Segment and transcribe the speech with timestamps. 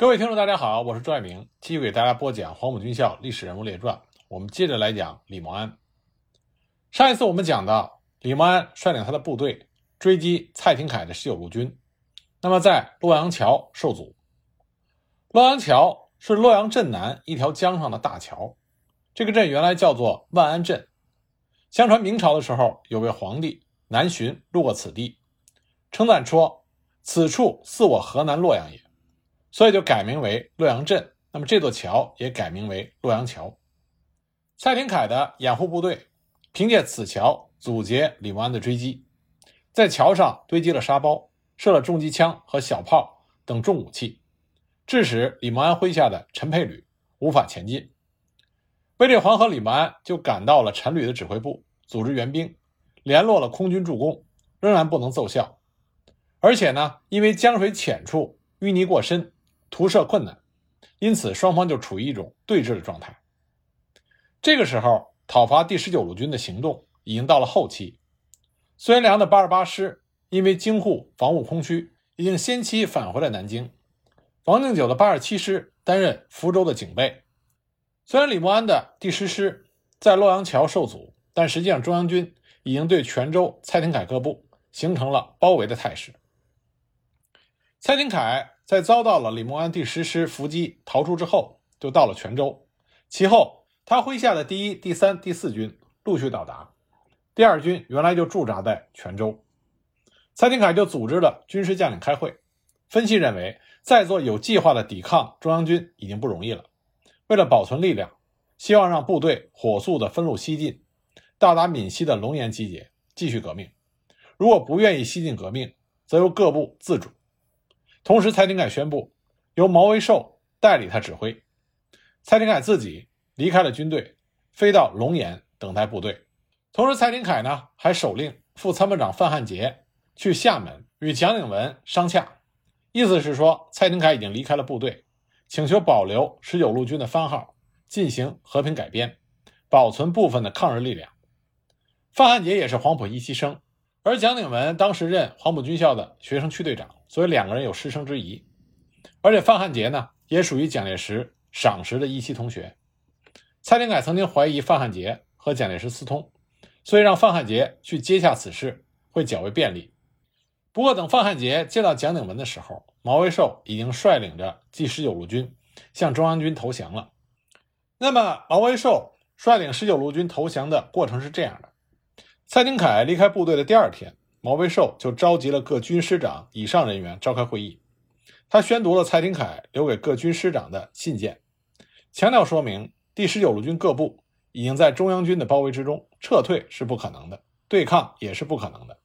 [0.00, 3.96] 各位听众，大家好，我是朱爱明，继续给大家播讲《黄埔军校历史人物列传》。
[4.28, 5.76] 我们接着来讲李默安。
[6.92, 11.76] 上一次我们讲到，李默安率领他的部队追击蔡廷锴的十九路军，
[12.40, 14.14] 那么在洛阳桥受阻。
[15.30, 18.56] 洛阳桥是洛阳镇南一条江上的大桥，
[19.12, 20.86] 这个镇原来叫做万安镇。
[21.72, 25.18] 相传明朝的时候，有位皇帝南巡路过此地，
[25.90, 26.64] 称赞说
[27.02, 28.80] ：“此处似我河南洛阳也。”
[29.58, 33.58] 所以就改名为洛阳镇，那么这座桥也改名为洛阳桥。
[34.56, 36.06] 蔡廷锴的掩护部队
[36.52, 39.04] 凭借此桥阻截李默安的追击，
[39.72, 44.20] 在桥上堆积了沙包，设了重机枪和小炮等重武器，
[44.86, 46.86] 致使李默安麾下的陈佩旅
[47.18, 47.90] 无法前进。
[48.98, 52.54] 卫立煌和李默安就赶到了陈旅的指挥部，组织援兵，
[53.02, 54.24] 联络了空军助攻，
[54.60, 55.58] 仍然不能奏效。
[56.38, 59.32] 而且呢，因为江水浅处淤泥过深。
[59.70, 60.40] 图射困难，
[60.98, 63.18] 因此双方就处于一种对峙的状态。
[64.40, 67.98] 这个时候，讨伐第十九路军的行动已经到了后期。
[68.76, 73.72] 孙元良的八十八师因为京沪防务空虚，已经先期返回了南京。
[74.44, 77.24] 王敬久的八十七师担任福州的警备。
[78.04, 79.66] 虽然李默安的第十师
[80.00, 86.14] 在洛阳桥受阻，但实际上中央军已经对泉州蔡廷锴各部形成了包围的态势。
[87.80, 88.50] 蔡廷锴。
[88.68, 92.66] 在遭到了李默安第十师伏击逃出之后，就到了泉州。
[93.08, 96.74] 其后，他麾下的第一、第三、第四军陆续到达。
[97.34, 99.42] 第二军原来就驻扎在泉州。
[100.34, 102.40] 蔡廷锴就组织了军师将领开会，
[102.90, 106.66] 分析认为，再做有计划的抵抗中央军已经不容易了。
[107.28, 108.10] 为了保存力量，
[108.58, 110.82] 希望让部队火速的分路西进，
[111.38, 113.70] 到达闽西的龙岩集结，继续革命。
[114.36, 115.72] 如果不愿意西进革命，
[116.04, 117.08] 则由各部自主。
[118.08, 119.12] 同时，蔡廷锴宣布
[119.52, 121.44] 由毛维寿代理他指挥。
[122.22, 124.16] 蔡廷锴自己离开了军队，
[124.50, 126.24] 飞到龙岩等待部队。
[126.72, 129.84] 同时，蔡廷锴呢还手令副参谋长范汉杰
[130.16, 132.38] 去厦门与蒋鼎文商洽，
[132.92, 135.04] 意思是说蔡廷锴已经离开了部队，
[135.46, 137.56] 请求保留十九路军的番号，
[137.88, 139.18] 进行和平改编，
[139.68, 141.10] 保存部分的抗日力量。
[142.10, 143.60] 范汉杰也是黄埔一期生，
[144.08, 146.88] 而蒋鼎文当时任黄埔军校的学生区队长。
[147.08, 148.42] 所以两个人有师生之谊，
[149.20, 152.76] 而且范汉杰呢也属于蒋介石赏识的一期同学。
[153.60, 156.30] 蔡廷锴曾经怀疑范汉杰和蒋介石私通，
[156.84, 159.92] 所以让范汉杰去接洽此事会较为便利。
[160.72, 165.54] 不过等范汉杰见到蒋鼎文的时候，毛维寿已经率领着第十九路军
[165.92, 167.10] 向中央军投降了。
[167.98, 171.67] 那么毛维寿率领十九路军投降的过程是这样的：
[172.48, 174.16] 蔡廷锴离开部队的第二天。
[174.40, 177.82] 毛维寿就召集了各军师长以上人员召开会议，
[178.48, 181.40] 他宣读了蔡廷锴留给各军师长的信件，
[182.12, 184.22] 强调说明第十九路军各部
[184.52, 188.98] 已经在中央军的包围之中，撤退是不可能的，对抗也是不可能的。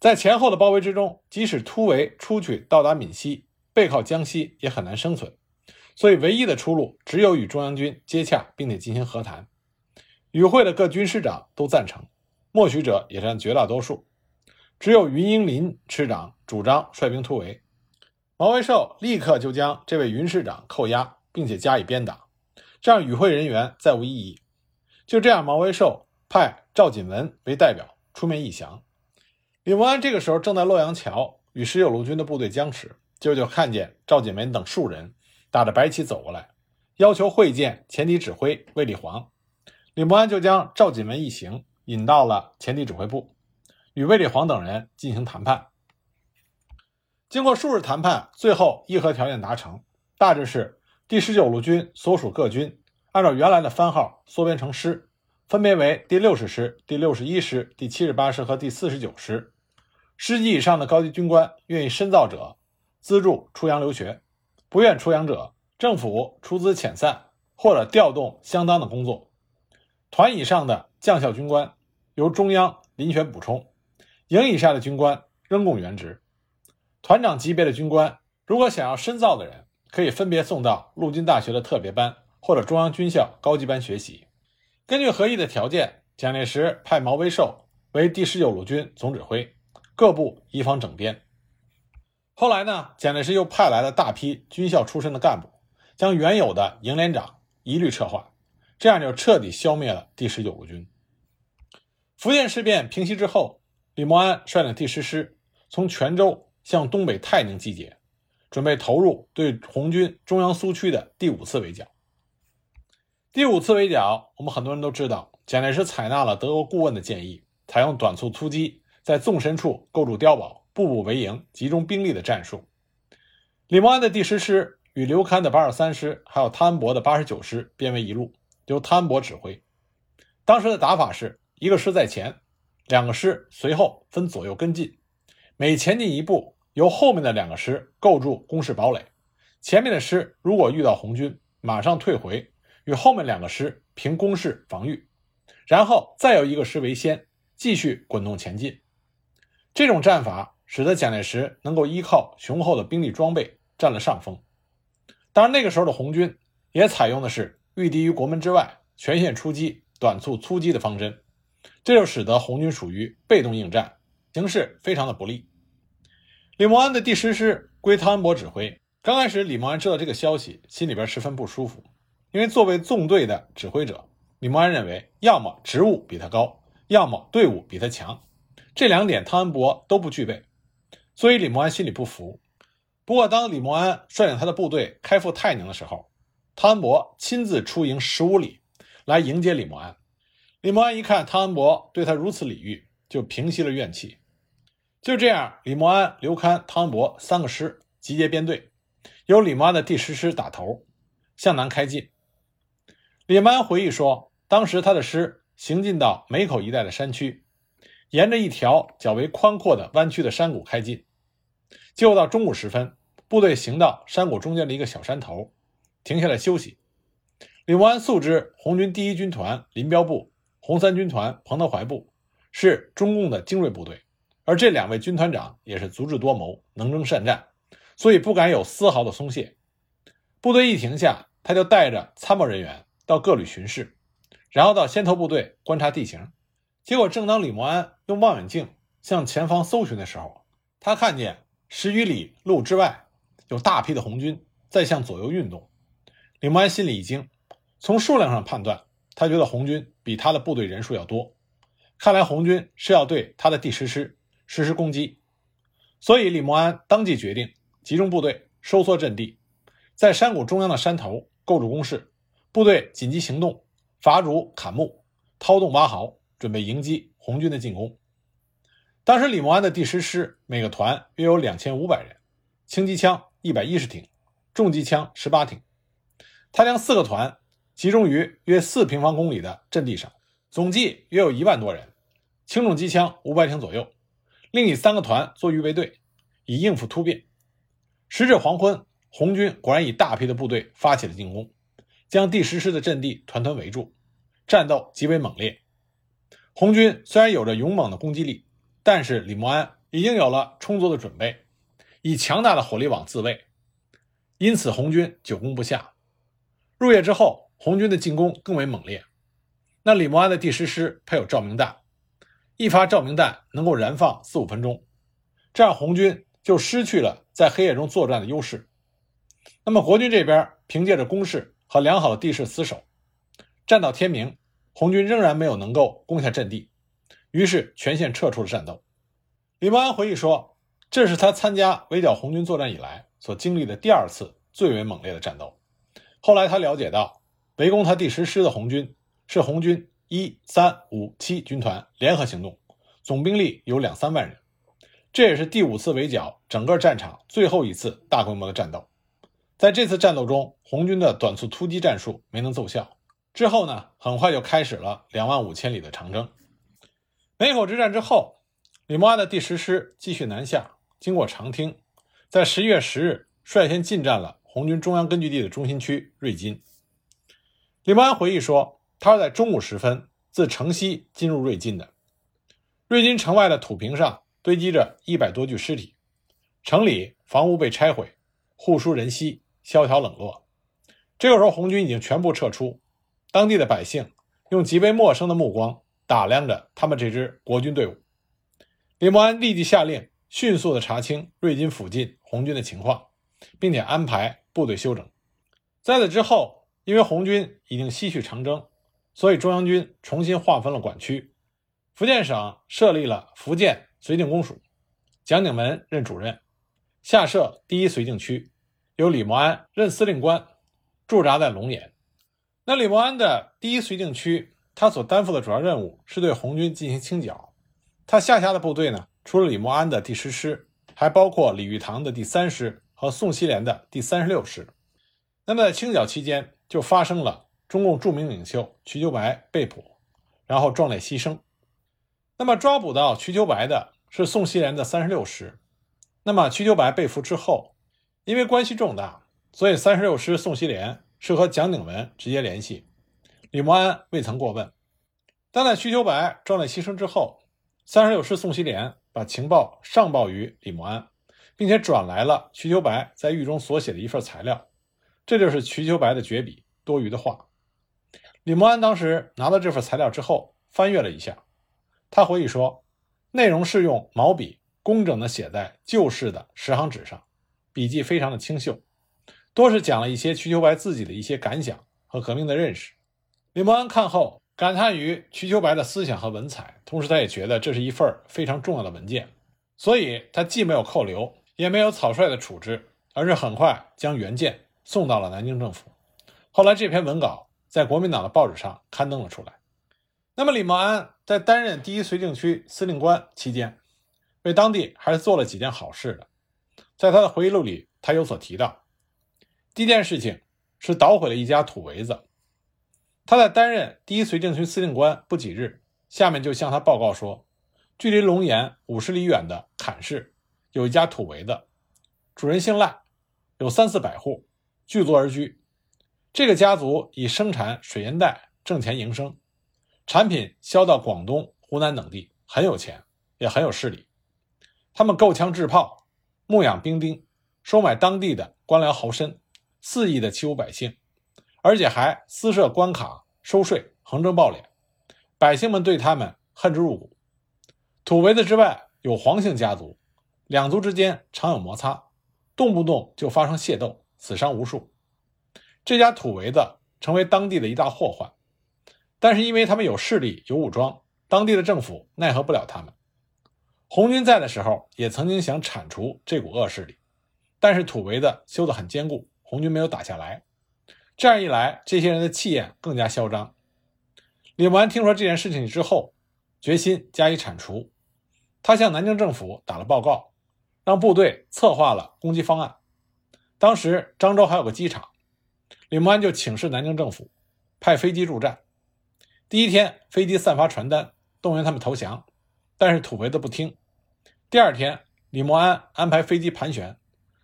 [0.00, 3.44] 在前后的包围之中，即使突围出去到达闽西，
[3.74, 5.36] 背靠江西也很难生存，
[5.94, 9.46] 所以唯一的出路只有与中央军接洽，并且进行和谈。
[10.30, 12.02] 与会的各军师长都赞成。
[12.56, 14.06] 默许者也占绝大多数，
[14.80, 17.60] 只有云英林师长主张率兵突围。
[18.38, 22.28] 毛维寿立刻就将这位云师长扣押，并且加以鞭打，
[22.80, 24.40] 这样与会人员再无异议。
[25.06, 28.82] 就这样，毛维寿派赵锦文为代表出面议降。
[29.62, 35.12] 李默安这个时候正在洛阳桥与十九路军的部队僵持，结果就看见赵锦文等数人
[35.50, 36.48] 打着白旗走过来，
[36.96, 39.28] 要求会见前敌指挥卫立煌。
[39.92, 41.62] 李默安就将赵锦文一行。
[41.86, 43.34] 引到了前敌指挥部，
[43.94, 45.68] 与卫立煌等人进行谈判。
[47.28, 49.82] 经过数日谈判，最后议和条件达成，
[50.18, 52.80] 大致是第十九路军所属各军
[53.12, 55.08] 按照原来的番号缩编成师，
[55.48, 59.52] 分别为第六十师、第六十一师、第七十八师和第四十九师。
[60.16, 62.56] 师级以上的高级军官愿意深造者，
[63.00, 64.20] 资助出洋留学；
[64.68, 69.30] 不愿出洋者，政府出资遣散或者调动相当的工作。
[70.10, 71.75] 团以上的将校军官。
[72.16, 73.66] 由中央遴选补充，
[74.28, 76.22] 营以下的军官仍供原职。
[77.02, 84.28] 团长级别的军官，如果想要深造的人，可以分别送到陆军大学的特别班或者中央军校高级班学习。
[84.86, 89.54] 根据合议的条件，蒋介石派毛维寿为第十九路军总指挥，
[89.94, 91.20] 各部一方整编。
[92.32, 95.50] 后来呢，蒋介石又派来了大批军校出身的干部，
[95.96, 98.24] 将原有的营连长一律撤换，
[98.78, 100.88] 这样就彻底消灭了第十九路军。
[102.16, 103.60] 福建事变平息之后，
[103.94, 105.36] 李默安率领第十师
[105.68, 107.98] 从泉州向东北泰宁集结，
[108.50, 111.86] 准备投入对红军中央苏区的第五次围剿。
[113.32, 122.64] 第五次围剿，我们很多人都知道，蒋介石采纳了德国顾问的建议，采用短促突击，在纵深处构筑碉堡，步步为营，集中兵力的战术。
[123.68, 128.32] 李默安的第十师与刘戡的八十三师，还有汤恩伯的八十九师编为一路，
[128.64, 129.62] 由汤恩伯指挥。
[130.46, 132.40] 当时的打法是一个师在前，
[132.86, 134.98] 两个师随后分左右跟进，
[135.56, 139.06] 每前进一步，由后面的两个师构筑工事堡垒。
[139.62, 142.52] 前面的师如果遇到红军，马上退回。
[142.84, 145.08] 与后面两个师凭攻势防御，
[145.66, 147.26] 然后再由一个师为先，
[147.56, 148.80] 继续滚动前进。
[149.74, 154.40] 这种战法使得蒋介石能够依靠雄厚的兵力装备占了上风。
[155.32, 156.38] 当然，那个时候的红军
[156.70, 161.24] 也采用的是御敌于国门之外，全线出击、短促突击的方针，
[161.84, 163.96] 这就使得红军属于被动应战，
[164.32, 165.48] 形势非常的不利。
[166.56, 168.80] 李默安的第十师归汤恩伯指挥。
[169.02, 171.84] 刚开始，李默安知道这个消息，心里边十分不舒服。
[172.32, 174.08] 因为作为纵队的指挥者，
[174.40, 178.24] 李默安认为，要么职务比他高，要么队伍比他强，
[178.74, 180.42] 这两点汤恩伯都不具备，
[181.14, 182.40] 所以李默安心里不服。
[183.04, 186.10] 不过，当李默安率领他的部队开赴泰宁的时候，
[186.56, 188.60] 汤恩伯亲自出营十五里
[189.04, 189.96] 来迎接李默安。
[190.66, 194.18] 李默安一看汤恩伯对他如此礼遇，就平息了怨气。
[195.00, 198.72] 就这样，李默安、刘戡、汤恩伯三个师集结编队，
[199.26, 200.84] 由李默安的第十师打头，
[201.36, 202.10] 向南开进。
[203.26, 207.44] 李默安回忆说，当时他的师行进到梅口一带的山区，
[208.10, 211.04] 沿着一条较为宽阔的弯曲的山谷开进。
[211.94, 212.96] 就到中午时分，
[213.28, 215.54] 部队行到山谷中间的一个小山头，
[216.02, 216.80] 停下来休息。
[217.66, 220.32] 李默安素知红军第一军团林彪部、
[220.66, 222.12] 红三军团彭德怀部
[222.50, 224.02] 是中共的精锐部队，
[224.44, 227.46] 而这两位军团长也是足智多谋、能征善战，
[227.94, 229.54] 所以不敢有丝毫的松懈。
[230.40, 232.84] 部队一停下，他就带着参谋人员。
[233.04, 233.96] 到各旅巡视，
[234.50, 236.32] 然后到先头部队观察地形。
[236.82, 238.68] 结果，正当李默安用望远镜
[239.00, 240.44] 向前方搜寻的时候，
[240.80, 243.06] 他看见十余里路之外
[243.46, 245.70] 有大批的红军在向左右运动。
[246.40, 247.28] 李默安心里一惊，
[247.78, 248.82] 从数量上判断，
[249.16, 251.34] 他觉得红军比他的部队人数要多，
[251.98, 254.16] 看来红军是要对他的第十师
[254.46, 255.20] 实施攻击。
[255.98, 257.52] 所以，李默安当即决定
[257.82, 259.38] 集中部队收缩阵地，
[259.94, 262.12] 在山谷中央的山头构筑工事。
[262.52, 263.64] 部队紧急行动，
[264.00, 265.04] 伐竹砍木，
[265.38, 267.98] 掏洞挖壕，准备迎击红军的进攻。
[269.02, 272.16] 当时李默安的第十师每个团约有两千五百人，
[272.66, 274.06] 轻机枪一百一十挺，
[274.52, 275.62] 重机枪十八挺。
[276.52, 277.38] 他将四个团
[277.76, 280.10] 集中于约四平方公里的阵地上，
[280.50, 281.92] 总计约有一万多人，
[282.46, 283.92] 轻重机枪五百挺左右。
[284.50, 286.00] 另以三个团作预备队，
[286.46, 287.24] 以应付突变。
[288.08, 291.52] 时至黄昏，红军果然以大批的部队发起了进攻。
[292.08, 293.94] 将第十师的阵地团团围住，
[294.46, 295.60] 战斗极为猛烈。
[296.54, 298.46] 红军虽然有着勇猛的攻击力，
[298.82, 301.44] 但是李默安已经有了充足的准备，
[302.00, 303.44] 以强大的火力网自卫，
[304.38, 305.92] 因此红军久攻不下。
[306.78, 309.04] 入夜之后，红军的进攻更为猛烈。
[309.82, 311.76] 那李默安的第十师配有照明弹，
[312.56, 314.84] 一发照明弹能够燃放四五分钟，
[315.52, 318.68] 这样红军就失去了在黑夜中作战的优势。
[319.64, 321.52] 那么国军这边凭借着攻势。
[321.68, 322.84] 和良好的地势死守，
[323.66, 324.38] 战到天明，
[324.72, 326.70] 红军仍然没有能够攻下阵地，
[327.32, 328.84] 于是全线撤出了战斗。
[329.58, 330.56] 李默安回忆说
[330.92, 335.58] ：“这是他参加围剿红军作战以来所经历的第二次最为猛烈的战斗。”
[336.22, 337.15] 后来他了解到，
[337.56, 338.94] 围攻他第十师的红军
[339.26, 342.58] 是红军一、三、五、七军团联合行动，
[343.02, 344.36] 总兵力有两三万人，
[345.10, 348.86] 这也是第五次围剿整个战场最后一次大规模的战斗。
[349.56, 352.98] 在这次战斗中，红军的短促突击战术没能奏效。
[353.32, 356.28] 之后呢，很快就开始了两万五千里的长征。
[357.38, 358.42] 梅口之战之后，
[358.86, 361.78] 李默安的第十师继续南下，经过长汀，
[362.28, 366.62] 在十一月十日率先进占了红军中央根据地的中心区瑞金。
[367.86, 371.92] 李默安回忆说，他是在中午时分自城西进入瑞金的。
[372.88, 375.94] 瑞金城外的土坪上堆积着一百多具尸体，
[376.64, 378.16] 城里房屋被拆毁，
[378.56, 379.40] 户疏人稀。
[379.62, 380.48] 萧条冷落。
[381.16, 382.80] 这个时候，红军已经全部撤出，
[383.30, 384.10] 当地的百姓
[384.50, 387.96] 用极为陌生的目光打量着他们这支国军队伍。
[388.98, 393.06] 李默安立即下令，迅速的查清瑞金附近红军的情况，
[393.60, 395.08] 并且安排部队休整。
[395.82, 396.55] 在此之后，
[396.86, 398.64] 因为红军已经西去长征，
[399.12, 401.34] 所以中央军重新划分了管区。
[401.94, 404.60] 福建省设立了福建绥靖公署，
[405.24, 406.38] 蒋鼎文任主任，
[407.02, 408.52] 下设第一绥靖区，
[408.94, 410.46] 由李默安任司令官，
[411.08, 411.92] 驻扎在龙岩。
[412.64, 417.52] 那李默安的第一绥靖区，他所担负的主要任务是对红军进行清剿。
[418.06, 424.68] 他下辖的部队呢，除了李默安的第十师，还包括李玉堂的第三师和宋希濂的第三十六师。
[425.46, 429.84] 那么在清剿期间，就发生了中共著名领袖瞿秋白被捕，
[430.46, 431.38] 然后壮烈牺牲。
[432.36, 435.58] 那么抓捕到瞿秋白的是宋希濂的三十六师。
[436.24, 437.74] 那么瞿秋白被俘之后，
[438.24, 442.88] 因为关系重大，所以三十六师宋希濂是和蒋鼎文直接联系，
[443.50, 444.72] 李默安未曾过问。
[445.50, 447.38] 但在瞿秋白壮烈牺牲之后，
[447.84, 451.08] 三十六师宋希濂把情报上报于李默安，
[451.56, 454.66] 并且转来了瞿秋白在狱中所写的一份材料，
[455.26, 457.48] 这就是瞿秋白的绝笔多余的话。
[458.44, 461.44] 李默安当时拿到这份材料之后，翻阅了一下，
[462.10, 462.84] 他回忆说，
[463.32, 467.24] 内容是用毛笔工整的写在旧式的十行纸上，
[467.72, 468.80] 笔迹非常的清秀。
[469.52, 472.92] 多是讲了一些瞿秋白自己的一些感想和革命的认识。
[473.52, 479.30] 李默安看后感叹于瞿秋白的思想和文采，同时他也觉得这是一份非常重要的文件，
[479.76, 485.90] 所以他既没有扣留，也没有草率的处置，而是很快将原件送到了南京政府。
[486.52, 489.54] 后来这篇文稿在国民党的报纸上刊登了出来。
[490.36, 493.80] 那么李默安在担任第一绥靖区司令官期间，
[494.42, 496.28] 为当地还是做了几件好事的。
[496.96, 498.84] 在他的回忆录里，他有所提到。
[499.74, 500.40] 第一件事情
[500.78, 502.24] 是捣毁了一家土围子。
[503.26, 507.44] 他在担任第一绥靖区司令官不几日，下面就向他报告说，
[507.98, 510.32] 距离龙岩五十里远的坎市
[510.70, 511.64] 有一家土围子，
[512.36, 513.00] 主人姓赖，
[513.58, 514.46] 有三四百户，
[514.86, 515.60] 聚族而居。
[516.32, 519.36] 这个家族以生产水烟袋挣钱营生，
[520.06, 523.04] 产品销到广东、湖南等地，很有钱，
[523.38, 524.06] 也很有势力。
[524.92, 526.06] 他们购枪制炮，
[526.46, 527.26] 牧养兵丁，
[527.62, 529.38] 收买当地的官僚豪绅。
[529.88, 530.96] 肆意的欺侮百姓，
[531.62, 534.64] 而且还私设关卡、收税、横征暴敛，
[535.38, 537.16] 百姓们对他们恨之入骨。
[538.04, 539.96] 土围子之外有黄姓家族，
[540.48, 542.06] 两族之间常有摩擦，
[542.56, 544.92] 动不动就发生械斗，死伤无数。
[545.84, 548.32] 这家土围子成为当地的一大祸患，
[549.20, 552.92] 但是因为他们有势力、有武装，当地的政府奈何不了他们。
[553.86, 556.98] 红军在的时候，也曾经想铲除这股恶势力，
[557.60, 559.28] 但是土围子修得很坚固。
[559.42, 560.42] 红军没有打下来，
[561.16, 563.54] 这样一来，这些人的气焰更加嚣张。
[564.56, 566.14] 李默安听说这件事情之后，
[566.60, 567.92] 决心加以铲除。
[568.60, 570.32] 他向南京政府打了报告，
[570.84, 572.74] 让部队策划了攻击方案。
[573.58, 575.08] 当时漳州还有个机场，
[575.88, 577.30] 李默安就请示南京政府，
[577.80, 578.60] 派飞机助战。
[579.48, 582.26] 第一天，飞机散发传单，动员他们投降，
[582.76, 583.76] 但是土围子不听。
[584.50, 586.96] 第二天，李默安安排飞机盘旋。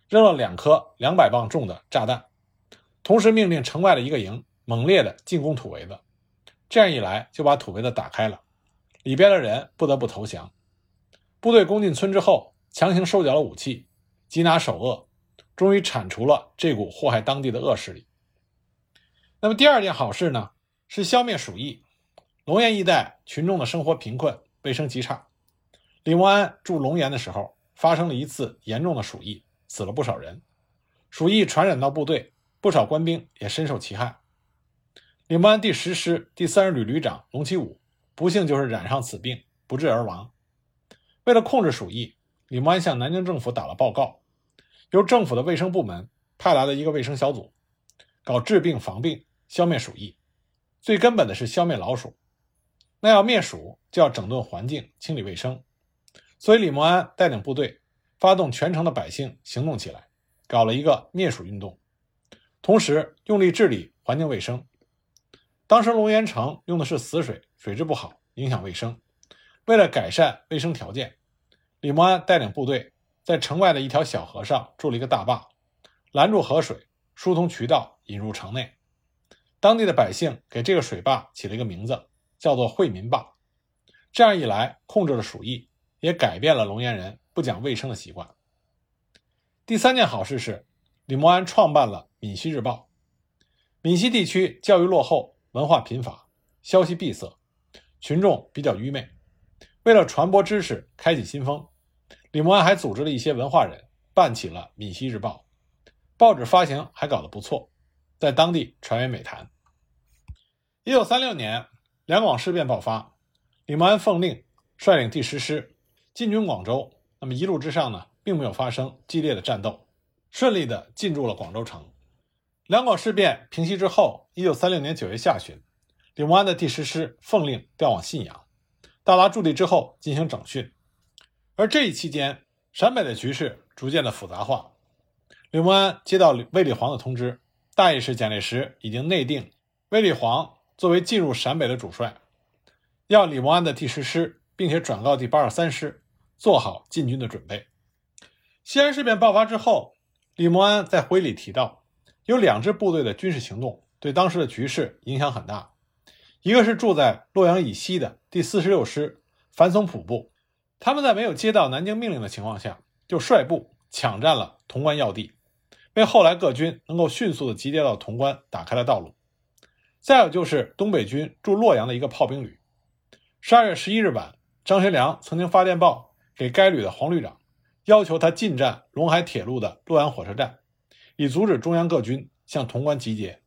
[0.09, 2.25] 扔了两颗两百磅重的炸弹，
[3.01, 5.97] 同时命令城外的一个营猛烈地进攻土围子。
[6.69, 8.41] 这样一来，就把土围子打开了，
[9.01, 10.51] 里边的人不得不投降。
[11.39, 13.87] 部队攻进村之后，强行收缴了武器，
[14.29, 15.07] 缉拿首恶，
[15.55, 18.05] 终于铲除了这股祸害当地的恶势力。
[19.39, 20.51] 那么第二件好事呢，
[20.87, 21.83] 是消灭鼠疫。
[22.45, 25.27] 龙岩一带群众的生活贫困，卫生极差。
[26.03, 29.43] 李默安驻龙岩的时候，发生了一次严重的鼠疫。
[29.67, 30.43] 死了不少人，
[31.09, 34.19] 鼠疫传染到部队，不少官兵也深受其害。
[35.25, 37.79] 李默安第十师第三十旅旅长龙其武
[38.13, 40.31] 不幸就是染上此病，不治而亡。
[41.23, 42.15] 为了控制鼠疫，
[42.49, 44.19] 李默安向南京政府打了报告，
[44.93, 46.07] 由政府的卫生部门
[46.37, 47.51] 派来了一个卫生小组，
[48.23, 50.15] 搞治病防病，消灭鼠疫。
[50.81, 52.15] 最根本的是消灭老鼠，
[52.99, 55.63] 那要灭鼠就要整顿环境，清理卫生。
[56.37, 57.81] 所以李默安带领部队。
[58.19, 60.07] 发动全城的百姓行动起来，
[60.47, 61.77] 搞了一个灭鼠运动，
[62.61, 64.65] 同时用力治理环境卫生。
[65.67, 68.97] 当时龙岩城用的是死水，水质不好，影响卫生。
[69.65, 71.17] 为了改善卫生条件，
[71.81, 72.92] 李默安带领部队
[73.23, 75.47] 在城外的一条小河上筑了一个大坝，
[76.11, 78.73] 拦住河水，疏通渠道，引入城内。
[79.61, 83.35] 当地的百姓给这个水坝起了一个名字，叫做惠民坝。
[84.11, 85.69] 这样一来，控制了鼠疫，
[86.01, 87.19] 也改变了龙岩人。
[87.33, 88.29] 不讲卫生的习惯。
[89.65, 90.67] 第三件好事是，
[91.05, 92.89] 李默安创办了《闽西日报》。
[93.81, 96.27] 闽西地区教育落后，文化贫乏，
[96.61, 97.39] 消息闭塞，
[97.99, 99.09] 群众比较愚昧。
[99.81, 101.67] 为了传播知识，开启新风，
[102.33, 105.45] 李默安还组织了一些文化人办起了《闽西日报》，
[106.17, 107.69] 报纸发行还搞得不错，
[108.17, 109.51] 在当地传为美谈。
[110.83, 111.67] 一九三六年，
[112.05, 113.13] 两广事变爆发，
[113.67, 114.43] 李默安奉令
[114.77, 115.75] 率领第十师
[116.15, 116.91] 进军广州。
[117.19, 119.87] 那么一路之上呢，并没有发生激烈的战斗，
[120.31, 121.93] 顺利的进驻了广州城。
[122.65, 125.61] 两广事变平息之后，一九三六年九月下旬，
[126.15, 128.45] 李默安的第十师奉令调往信阳，
[129.03, 130.73] 到达驻地之后进行整训。
[131.55, 132.41] 而这一期间，
[132.71, 134.71] 陕北的局势逐渐的复杂化。
[135.51, 137.41] 李默安接到卫立煌的通知，
[137.75, 139.51] 大意是蒋介石已经内定
[139.89, 142.15] 卫立煌作为进入陕北的主帅，
[143.05, 146.03] 要李默安的第十师，并且转告第八十三师
[146.39, 147.67] 做好进军的准备。
[148.63, 149.93] 西安事变爆发之后，
[150.35, 151.83] 李默安在回忆里提到，
[152.25, 155.73] 有两支部队的军事行动对当时的局势影响很大，
[156.41, 160.31] 一个是住在洛阳以西的第四十六师樊松浦部，
[160.85, 165.31] 他们在没有接到南京命令的情况下，就率部抢占了潼关要地。
[165.93, 169.15] 为后来各军能够迅速的集结到潼关打开了道路。
[170.01, 172.59] 再有就是东北军驻洛阳的一个炮兵旅。
[173.39, 174.35] 十二月十一日晚，
[174.65, 177.37] 张学良曾经发电报给该旅的黄旅长，
[177.85, 180.59] 要求他进占陇海铁路的洛阳火车站，
[181.15, 183.41] 以阻止中央各军向潼关集结。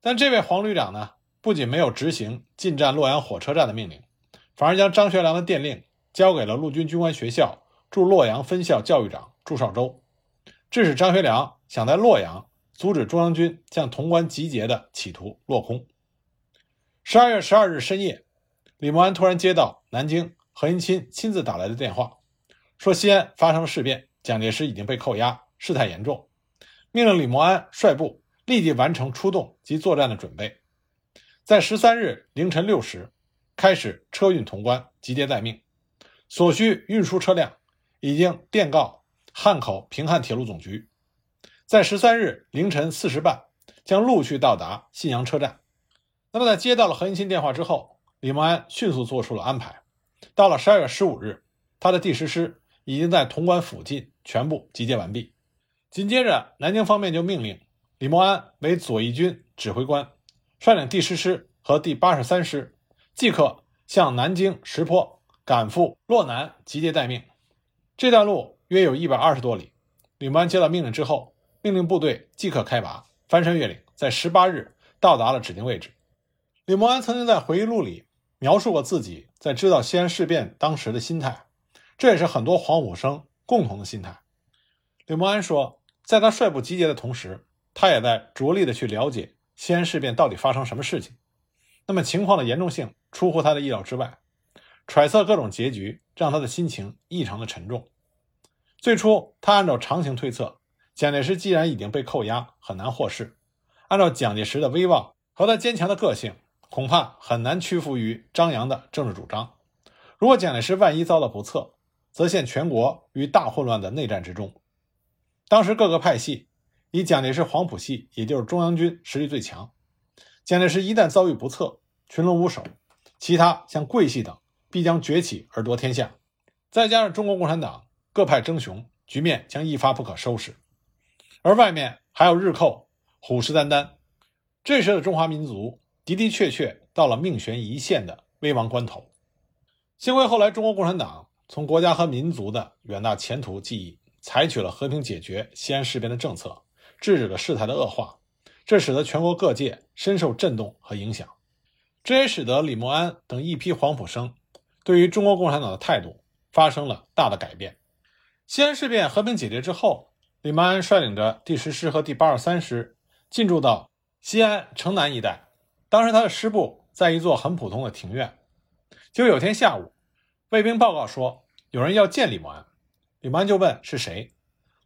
[0.00, 1.10] 但这位黄旅长呢，
[1.42, 4.02] 不仅没有执行进占洛阳火车站的命令，
[4.56, 10.02] 反而将张学良的电令交给了陆军军官学校驻洛阳分校教育长祝绍周，
[10.70, 11.56] 致使张学良。
[11.66, 15.84] 想在洛阳阻止中央军向潼关集结的企图落空。
[17.02, 18.24] 十二月十二日深夜，
[18.76, 22.18] 李默安突然接到南京何应钦亲自打来的电话，
[22.78, 26.28] 说西安发生了事变，蒋介石已经被扣押，事态严重，
[26.92, 30.58] 命令李默安率部立即完成出动及作战的准备，
[31.42, 33.10] 在十三日凌晨六时
[33.56, 35.60] 开始车运潼关，集结待命，
[36.36, 37.58] 所需运输车辆
[38.00, 40.88] 已经电告汉口平汉铁路总局。
[41.64, 43.44] 在十三日凌晨四时半，
[43.84, 45.60] 将陆续到达信阳车站。
[46.32, 49.82] 那么，在接到了何应钦电话之后，李默安迅速做出了安排。
[50.34, 51.44] 到了十二月十五日，
[51.78, 55.34] 他的第十师已经在潼关附近全部集结完毕。
[55.88, 57.60] 紧接着，南京方面就命令
[57.98, 60.10] 李默安为左翼军指挥官，
[60.58, 62.76] 率领第十师和第八十三师，
[63.14, 67.22] 即刻向南京石坡赶赴洛南集结待命。
[67.96, 69.72] 这段路约有一百二十多里。
[70.18, 71.32] 李默安接到命令之后。
[71.66, 75.94] 命令部队即刻开拔，翻山越岭，在十八日到达了指定位置。
[76.66, 78.04] 李默安曾经在回忆录里
[78.38, 81.46] 描述过自己在知道西安事变当时的心态，
[81.96, 84.18] 这也是很多黄埔生共同的心态。
[85.06, 91.16] 李默安说，在他率部集结的同时，他也在着力的去了解西安事变到底发生什么事情。
[91.86, 94.18] 那么情况的严重性出乎他的意料之外，
[94.86, 97.88] 揣测各种结局让他的心情异常的沉重。
[98.78, 100.60] 最初，他按照常情推测。
[100.94, 103.36] 蒋介石既然已经被扣押，很难获释。
[103.88, 106.36] 按照蒋介石的威望和他坚强的个性，
[106.70, 109.54] 恐怕很难屈服于张扬的政治主张。
[110.18, 111.74] 如果蒋介石万一遭到不测，
[112.12, 114.54] 则陷全国于大混乱的内战之中。
[115.48, 116.48] 当时各个派系
[116.92, 119.72] 以蒋介石黄埔系，也就是中央军实力最强。
[120.44, 122.62] 蒋介石一旦遭遇不测，群龙无首，
[123.18, 124.38] 其他像桂系等
[124.74, 126.16] 必将崛起而夺天下。
[126.68, 130.56] 再加上中国共产党各派争雄，局面将一发不可收拾。
[131.42, 132.88] 而外面还有日寇
[133.20, 133.90] 虎视眈眈，
[134.64, 139.12] 这时的中华民族的的确确到了命悬一线的危亡关头。
[139.96, 146.64] 幸亏后来中国共产党从国家和民族的远大前途记忆，采取了和平解决西安事变的政策，
[146.98, 148.18] 制止了事态的恶化，
[148.66, 151.28] 这使得全国各界深受震动和影响。
[152.02, 154.34] 这也使得李默安等一批黄埔生
[154.84, 157.78] 对于中国共产党的态度发生了大的改变。
[158.46, 160.12] 西安事变和平解决之后。
[160.44, 162.98] 李默安率领着第十师和第八十三师
[163.30, 165.48] 进驻到西安城南一带。
[165.88, 168.36] 当时他的师部在一座很普通的庭院。
[169.10, 169.94] 就有天下午，
[170.50, 172.66] 卫兵报告说有人要见李默安。
[173.20, 174.34] 李默安就问是谁。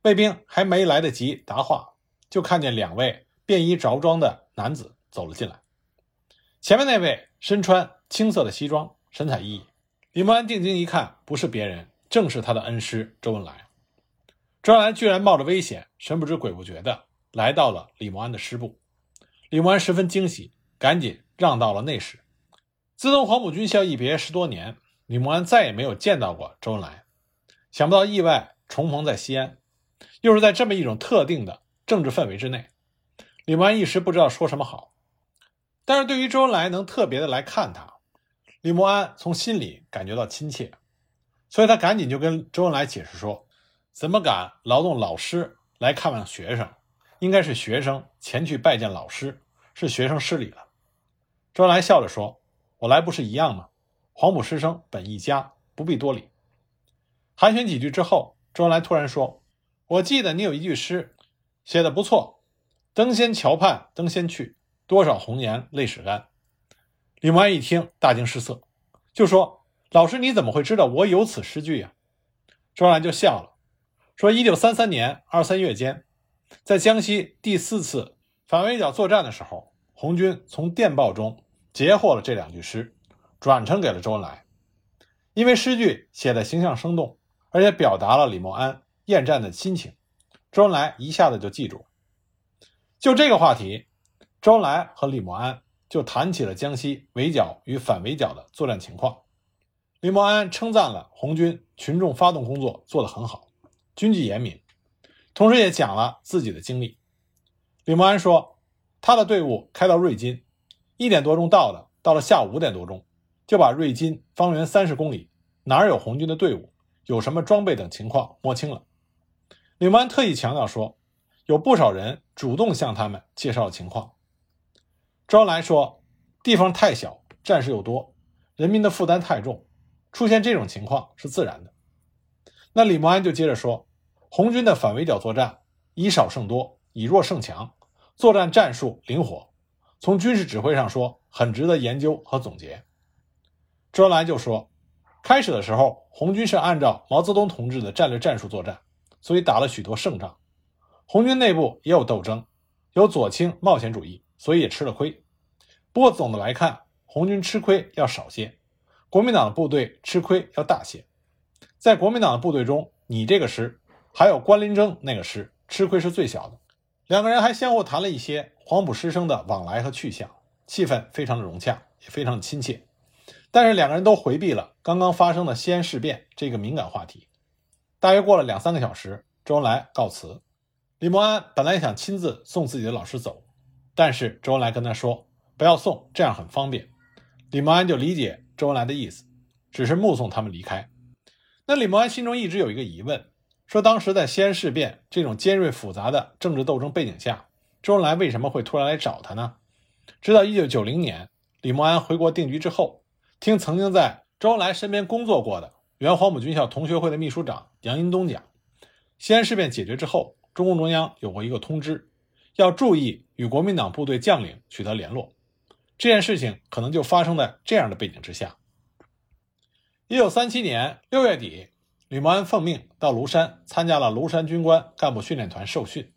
[0.02, 1.94] 卫兵还没来得及答话，
[2.30, 5.60] 就看见两位便衣着装的男子走了进来。
[6.60, 9.62] 前面那位身穿青色的西装，神采奕奕。
[10.12, 13.68] 李默安定睛一看，不是别人，正是他的恩师周恩来。
[14.62, 18.80] 周恩来居然冒着危险，神不知鬼不觉的来到了李默安的师部。
[19.50, 22.20] 李默安十分惊喜，赶紧让到了内室。
[22.96, 27.04] 自从黄埔军校一别十多年，李默安再也没有见到过周恩来。
[27.70, 29.58] 想不到意外重逢在西安，
[30.22, 32.66] 又是在这么一种特定的政治氛围之内，
[33.44, 34.94] 李默安一时不知道说什么好。
[35.84, 37.97] 但是对于周恩来能特别的来看他，
[38.68, 40.70] 李默安从心里感觉到亲切，
[41.48, 43.46] 所以他赶紧就跟周恩来解释说。
[43.94, 46.68] 怎么敢劳动老师来看望学生？
[47.20, 49.40] 应该是学生前去拜见老师，
[49.72, 50.68] 是学生失礼了。
[51.54, 52.42] 周恩来笑着说
[52.76, 53.68] ：“我来不是一样吗？
[54.12, 56.28] 黄埔师生本一家，不必多礼。”
[57.34, 59.42] 寒暄几句之后，周恩来突然说
[59.88, 61.16] ：“我记得你有一句诗，
[61.64, 62.42] 写的不错
[62.92, 66.28] ，‘登仙桥畔登仙去，多少红颜泪始干。’”
[67.20, 68.62] 李默安一听，大惊失色，
[69.12, 71.92] 就说：“老师，你怎么会知道我有此诗句呀？”
[72.76, 73.56] 周恩来就笑了，
[74.14, 76.04] 说：“一九三三年二三月间，
[76.62, 82.94] 在江西第四次反围剿作战的时候，红军从电报中截获了这两句诗，
[83.40, 84.44] 转呈给了周恩来。
[85.34, 87.18] 因为诗句写的形象生动，
[87.50, 89.94] 而且表达了李默安厌战的心情，
[90.52, 91.84] 周恩来一下子就记住了。
[93.00, 93.88] 就这个话题，
[94.40, 99.18] 周恩来和李默安就谈起了江西围剿与反围剿的作战情况。
[100.00, 103.48] 李默安称赞了红军群众发动工作做得很好，
[103.96, 104.60] 军纪严明，
[105.34, 106.98] 同时也讲了自己的经历。
[107.84, 108.58] 李默安说，
[109.00, 110.44] 他的队伍开到瑞金，
[110.98, 113.04] 一点多钟到的，到了下午五点多钟，
[113.46, 115.30] 就把瑞金方圆三十公里
[115.64, 116.72] 哪儿有红军的队伍、
[117.06, 118.84] 有什么装备等情况摸清了。
[119.78, 120.98] 李默安特意强调说，
[121.46, 124.12] 有不少人主动向他们介绍情况。
[125.28, 126.02] 周恩来说，
[126.42, 128.14] 地方太小，战士又多，
[128.56, 129.66] 人民的负担太重，
[130.10, 131.74] 出现这种情况是自然的。
[132.72, 133.86] 那李默安就接着说，
[134.30, 135.58] 红军的反围剿作战
[135.92, 137.74] 以少胜多，以弱胜强。
[138.16, 139.50] 作战战术灵活，
[140.00, 142.82] 从军事指挥上说，很值得研究和总结。
[143.92, 144.70] 周恩来就说
[145.22, 148.80] ：“开始的时候，红军是按照毛泽东同志的战略战术作战，
[149.20, 150.38] 所以打了许多胜仗。
[151.04, 152.46] 红军内部也有斗争，
[152.94, 155.22] 有左倾冒险主义，所以也吃了亏。
[155.92, 158.56] 不过总的来看，红军吃亏要少些，
[159.10, 161.04] 国民党的部队吃亏要大些。
[161.76, 163.80] 在国民党的部队中，你这个师，
[164.14, 166.58] 还有关林征那个师，吃亏是最小的。”
[167.08, 170.30] 两个人还相互谈了一些黄埔师生的往来和去向，
[170.66, 172.86] 气氛非常的融洽，也非常的亲切。
[173.50, 177.28] 但是两个人都回避了刚刚发生的西安事变这个敏感话题。
[177.98, 180.42] 大约过了两三个小时，周恩来告辞。
[180.98, 183.42] 李默安本来想亲自送自己的老师走，
[183.98, 186.88] 但是周恩来跟他说不要送，这样很方便。
[187.50, 189.24] 李默安就理解周恩来的意思，
[189.72, 190.88] 只是目送他们离开。
[191.66, 193.24] 那李默安心中一直有一个疑问。
[193.66, 197.48] 说当时在西安事变这种尖锐复杂的政治斗争背景下，
[197.82, 199.56] 周恩来为什么会突然来找他呢？
[200.22, 201.28] 直到一九九零年
[201.60, 203.02] 李默安回国定居之后，
[203.40, 208.44] 听曾经在周恩来身边工作过的原黄埔军校同学会的秘书长杨荫东讲，
[209.18, 212.08] 西安事变解决之后，中共中央有过一个通知，
[212.58, 215.32] 要注意与国民党部队将领取得联络。
[215.96, 218.56] 这件事情可能就发生在这样的背景之下。
[220.08, 221.68] 一九三七年六月底。
[222.08, 226.10] 李默安奉命到庐山参加了庐山军官干部训练团受训。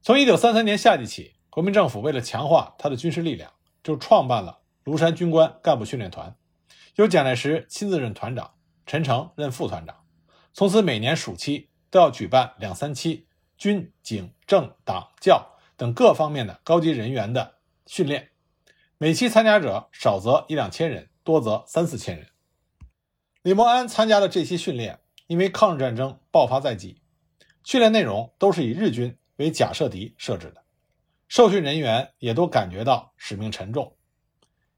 [0.00, 6.36] 从1933年夏季起，国民政府为了强化他的军事力量，就创办了庐山军官干部训练团，
[6.94, 8.54] 由蒋介石亲自任团长，
[8.86, 10.04] 陈诚任副团长。
[10.52, 13.26] 从此，每年暑期都要举办两三期
[13.58, 17.56] 军警政党教等各方面的高级人员的
[17.86, 18.30] 训练，
[18.96, 22.28] 每期参加者少则一两千人，多则三四千人。
[23.42, 27.00] 李默安参加的这些训练，因为抗日战争爆发在即，
[27.64, 30.62] 训练内容都是以日军为假设敌设置的，
[31.28, 33.96] 受训人员也都感觉到使命沉重。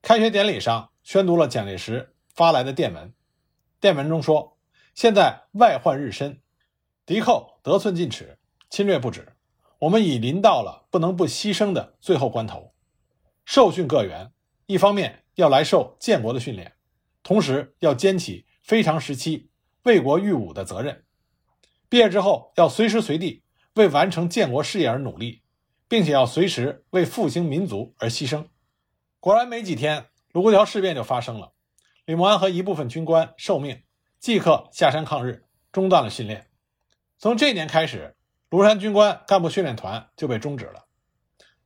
[0.01, 3.13] 开学典礼上宣读了蒋介石发来的电文，
[3.81, 4.57] 电文中说
[4.95, 6.41] ：“现在外患日深，
[7.05, 8.39] 敌寇得寸进尺，
[8.71, 9.35] 侵略不止，
[9.79, 12.73] 我们已临到了不能不牺牲的最后关头。
[13.45, 14.33] 受训各员，
[14.67, 16.75] 一方面要来受建国的训练，
[17.23, 19.49] 同时要肩起。”非常时期
[19.85, 21.07] 为国御武的责任，
[21.89, 23.43] 毕业之后要随时随地
[23.77, 25.41] 为完成建国事业而努力，
[25.89, 28.45] 并且要随时为复兴民族而牺牲。
[29.21, 31.55] 果然，没几天，卢沟桥事变就发生了。
[32.05, 33.83] 李默安和一部分军官受命
[34.21, 36.51] 即刻下山抗日，中断了训练。
[37.17, 38.18] 从这年开始，
[38.51, 40.87] 庐山军官干部训练团就被终止了。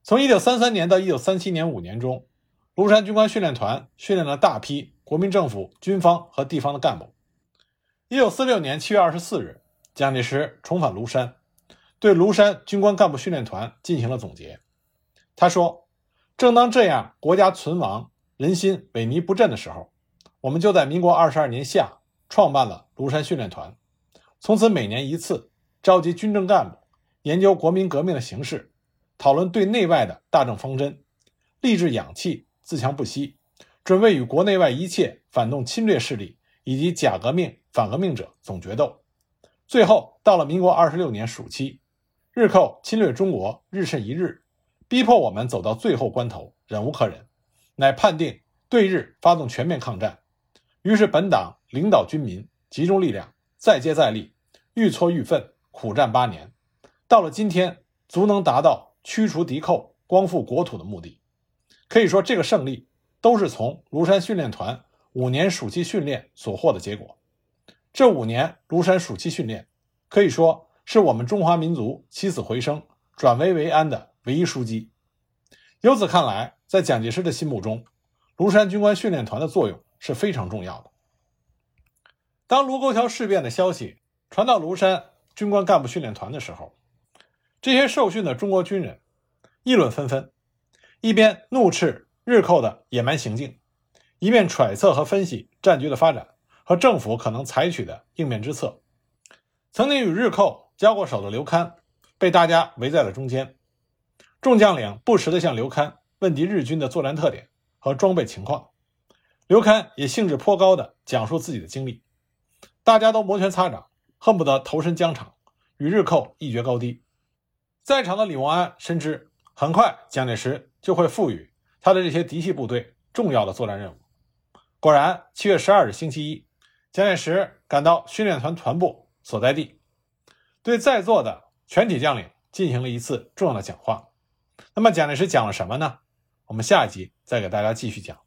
[0.03, 2.27] 从1933年到1937年五年中，
[2.75, 4.93] 庐山军官训练团训练了大批。
[5.05, 7.13] 国民政府军方和地方的干部。
[8.09, 9.61] 一九四六年七月二十四日，
[9.95, 11.35] 蒋介石重返庐山，
[11.99, 14.61] 对庐山军官干部训练团进行了总结。
[15.37, 15.87] 他说
[16.39, 19.93] ：“正当这样国家存亡、人心萎靡不振的时候，
[20.41, 21.99] 我们就在民国二十二年夏
[22.31, 23.77] 创办了庐山训练团，
[24.41, 25.51] 从此每年一次，
[25.83, 26.77] 召集军政干部
[27.23, 28.73] 研究国民革命的形势，
[29.19, 31.03] 讨论对内外的大政方针，
[31.61, 33.39] 立志养气，自强不息。”
[33.83, 39.03] 准备与国内外一切反动侵略势力以及假革命、反革命者总决斗。
[39.67, 41.81] 最后到了民国二十六年暑期，
[42.33, 44.45] 日寇侵略中国日甚一日，
[44.87, 47.27] 逼迫我们走到最后关头，忍无可忍，
[47.75, 50.21] 乃判定对日发动全面抗战。
[50.83, 54.33] 于是本党领导军民，集中力量，再接再厉，
[54.75, 56.53] 愈挫愈奋，苦战八年，
[57.09, 61.21] 到了今天，足能达到驱除敌寇、光复国土的目的。
[61.89, 62.89] 可以说，这个胜利
[63.21, 67.19] 都是从庐山训练团五年暑期训练所获的结果。
[67.93, 69.67] 这五年庐山暑期训练，
[70.09, 72.83] 可以说是我们中华民族起死回生、
[73.17, 74.91] 转危为安的唯一枢机。
[75.81, 77.85] 由此看来，在蒋介石的心目中，
[78.37, 80.91] 庐山军官训练团的作用是非常重要的。
[82.47, 83.99] 当卢沟桥事变的消息
[84.31, 86.77] 传到庐山军官干部训练团的时候，
[87.61, 89.01] 这些受训的中国军人
[89.63, 90.33] 议论纷纷，
[91.01, 93.59] 一边怒斥日寇的野蛮行径，
[94.19, 96.29] 一边揣测和分析战局的发展
[96.65, 98.81] 和政府可能采取的应变之策。
[99.73, 101.75] 曾经与日寇交过手的刘戡
[102.19, 103.57] 被大家围在了中间，
[104.41, 108.69] 众将领不时地向刘戡问及日军的作战特点和装备情况，
[109.47, 112.03] 刘戡也兴致颇高地讲述自己的经历。
[112.85, 113.87] 大家都摩拳擦掌，
[114.25, 115.35] 恨不得投身疆场，
[115.79, 117.03] 与日寇一决高低。
[117.83, 123.97] 在场的李默安深知，很快蒋介石就会赋予他的这些嫡系部队重要的作战任务。
[124.79, 126.47] 果然，七月十二日星期一，
[126.93, 129.81] 蒋介石赶到训练团团部所在地，
[130.63, 134.11] 对在座的全体将领进行了一次重要的讲话。
[134.77, 135.99] 那么，蒋介石讲了什么呢？
[136.47, 138.22] 我们下一集再给大家继续讲。